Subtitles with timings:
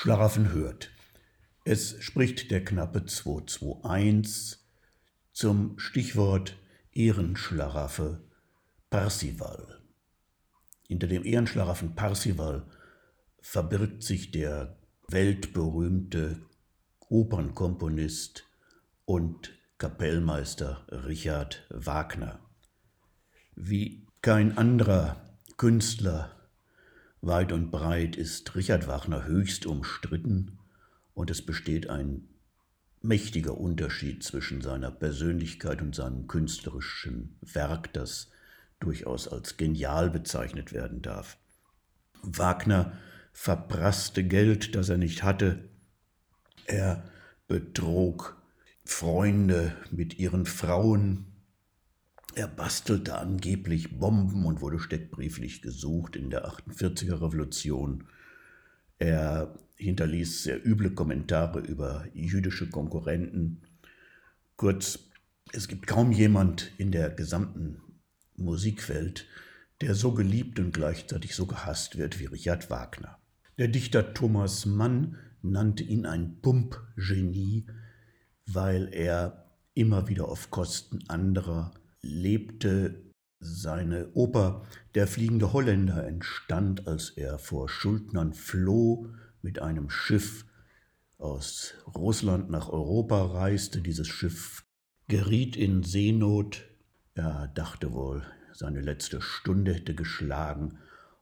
[0.00, 0.92] Schlaraffen hört.
[1.64, 4.60] Es spricht der knappe 221
[5.32, 6.56] zum Stichwort
[6.92, 8.22] Ehrenschlaraffe
[8.90, 9.80] Parsival.
[10.86, 12.64] Hinter dem Ehrenschlaraffen Parsival
[13.40, 16.46] verbirgt sich der weltberühmte
[17.08, 18.44] Opernkomponist
[19.04, 22.38] und Kapellmeister Richard Wagner.
[23.56, 25.16] Wie kein anderer
[25.56, 26.37] Künstler
[27.20, 30.58] weit und breit ist Richard Wagner höchst umstritten
[31.14, 32.28] und es besteht ein
[33.02, 38.30] mächtiger Unterschied zwischen seiner Persönlichkeit und seinem künstlerischen Werk, das
[38.80, 41.38] durchaus als genial bezeichnet werden darf.
[42.22, 42.92] Wagner
[43.32, 45.68] verprasste Geld, das er nicht hatte.
[46.66, 47.04] Er
[47.46, 48.36] betrog
[48.84, 51.26] Freunde mit ihren Frauen.
[52.38, 58.04] Er bastelte angeblich Bomben und wurde steckbrieflich gesucht in der 48er Revolution.
[59.00, 63.62] Er hinterließ sehr üble Kommentare über jüdische Konkurrenten.
[64.54, 65.00] Kurz,
[65.52, 67.82] es gibt kaum jemand in der gesamten
[68.36, 69.26] Musikwelt,
[69.80, 73.18] der so geliebt und gleichzeitig so gehasst wird wie Richard Wagner.
[73.58, 77.66] Der Dichter Thomas Mann nannte ihn ein Pumpgenie,
[78.46, 83.04] weil er immer wieder auf Kosten anderer lebte.
[83.40, 89.10] Seine Oper Der fliegende Holländer entstand, als er vor Schuldnern floh,
[89.42, 90.44] mit einem Schiff
[91.18, 93.80] aus Russland nach Europa reiste.
[93.80, 94.64] Dieses Schiff
[95.06, 96.64] geriet in Seenot.
[97.14, 100.78] Er dachte wohl, seine letzte Stunde hätte geschlagen.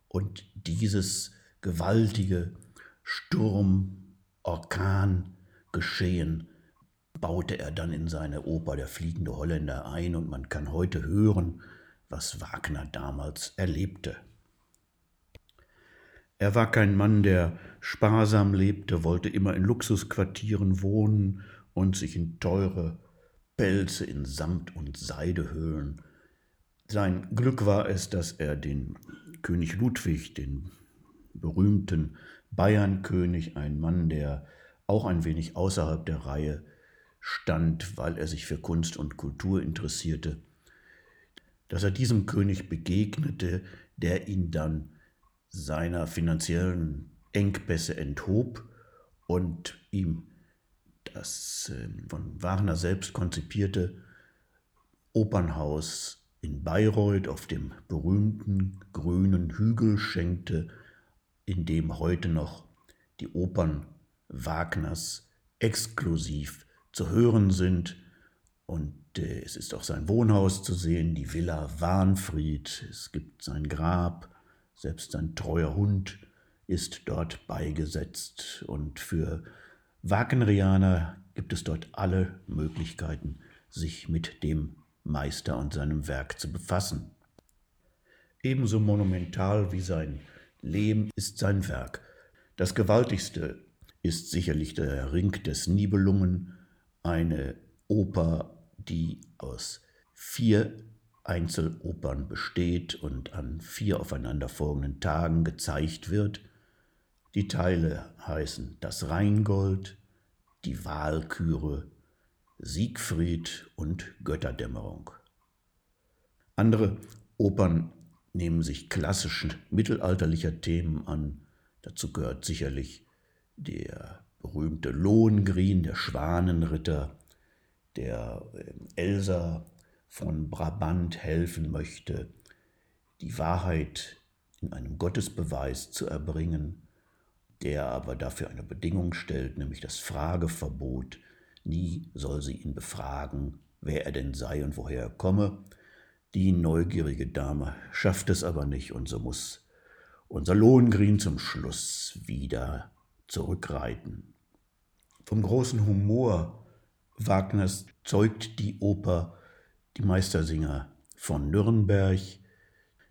[0.08, 2.54] Und dieses gewaltige
[3.02, 5.36] Sturm, Orkan,
[5.72, 6.48] Geschehen
[7.26, 11.60] baute er dann in seine Oper Der fliegende Holländer ein und man kann heute hören,
[12.08, 14.14] was Wagner damals erlebte.
[16.38, 21.42] Er war kein Mann, der sparsam lebte, wollte immer in Luxusquartieren wohnen
[21.74, 23.00] und sich in teure
[23.56, 26.02] Pelze in Samt und Seide hüllen.
[26.86, 28.96] Sein Glück war es, dass er den
[29.42, 30.70] König Ludwig, den
[31.34, 32.18] berühmten
[32.52, 34.46] Bayernkönig, ein Mann, der
[34.86, 36.62] auch ein wenig außerhalb der Reihe
[37.28, 40.38] stand, weil er sich für Kunst und Kultur interessierte,
[41.66, 43.64] dass er diesem König begegnete,
[43.96, 44.90] der ihn dann
[45.48, 48.62] seiner finanziellen Engpässe enthob
[49.26, 50.28] und ihm
[51.02, 54.04] das ähm, von Wagner selbst konzipierte
[55.12, 60.68] Opernhaus in Bayreuth auf dem berühmten grünen Hügel schenkte,
[61.44, 62.68] in dem heute noch
[63.18, 63.84] die Opern
[64.28, 66.65] Wagners exklusiv
[66.96, 67.94] zu hören sind.
[68.64, 72.86] Und äh, es ist auch sein Wohnhaus zu sehen, die Villa Warnfried.
[72.88, 74.34] Es gibt sein Grab,
[74.74, 76.18] selbst sein treuer Hund
[76.66, 78.64] ist dort beigesetzt.
[78.66, 79.44] Und für
[80.02, 87.10] Wagnerianer gibt es dort alle Möglichkeiten, sich mit dem Meister und seinem Werk zu befassen.
[88.42, 90.20] Ebenso monumental wie sein
[90.62, 92.00] Lehm ist sein Werk.
[92.56, 93.62] Das gewaltigste
[94.00, 96.56] ist sicherlich der Ring des Nibelungen,
[97.06, 97.54] eine
[97.88, 99.80] Oper, die aus
[100.12, 100.76] vier
[101.24, 106.40] Einzelopern besteht und an vier aufeinanderfolgenden Tagen gezeigt wird.
[107.34, 109.98] Die Teile heißen Das Rheingold,
[110.64, 111.90] Die Walküre,
[112.58, 115.10] Siegfried und Götterdämmerung.
[116.54, 116.96] Andere
[117.36, 117.92] Opern
[118.32, 121.42] nehmen sich klassischen mittelalterlicher Themen an.
[121.82, 123.06] Dazu gehört sicherlich
[123.56, 123.95] der
[124.56, 127.18] berühmte Lohengrin, der Schwanenritter,
[127.96, 129.66] der ähm, Elsa
[130.08, 132.32] von Brabant helfen möchte,
[133.20, 134.16] die Wahrheit
[134.62, 136.88] in einem Gottesbeweis zu erbringen,
[137.62, 141.18] der aber dafür eine Bedingung stellt, nämlich das Frageverbot.
[141.64, 145.64] Nie soll sie ihn befragen, wer er denn sei und woher er komme,
[146.34, 149.66] die neugierige Dame schafft es aber nicht, und so muss
[150.28, 152.90] unser Lohengrin zum Schluss wieder
[153.28, 154.32] zurückreiten.
[155.26, 156.64] Vom großen Humor
[157.18, 159.36] Wagners zeugt die Oper
[159.96, 162.20] Die Meistersinger von Nürnberg.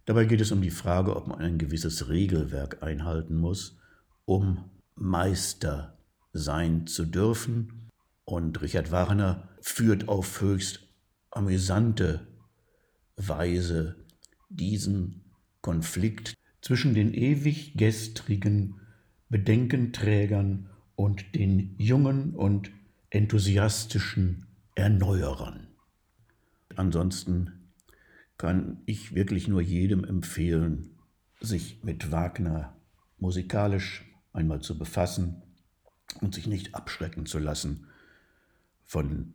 [0.06, 3.78] Dabei geht es um die Frage, ob man ein gewisses Regelwerk einhalten muss,
[4.24, 5.98] um Meister
[6.32, 7.92] sein zu dürfen.
[8.24, 10.88] Und Richard Wagner führt auf höchst
[11.32, 12.26] amüsante
[13.18, 13.98] Weise
[14.48, 18.80] diesen Konflikt zwischen den ewig gestrigen
[19.28, 22.72] Bedenkenträgern und den jungen und
[23.10, 24.46] enthusiastischen
[24.76, 25.68] Erneuerern.
[26.76, 27.72] Ansonsten
[28.38, 30.98] kann ich wirklich nur jedem empfehlen,
[31.40, 32.76] sich mit Wagner
[33.18, 34.04] musikalisch
[34.34, 35.42] einmal zu befassen.
[36.22, 37.88] und sich nicht abschrecken zu lassen
[38.86, 39.34] von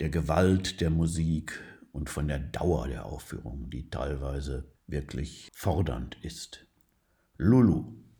[0.00, 1.60] der Gewalt der Musik
[1.92, 6.66] und von der Dauer der Aufführung, die teilweise wirklich fordernd ist.
[7.36, 8.01] Lulu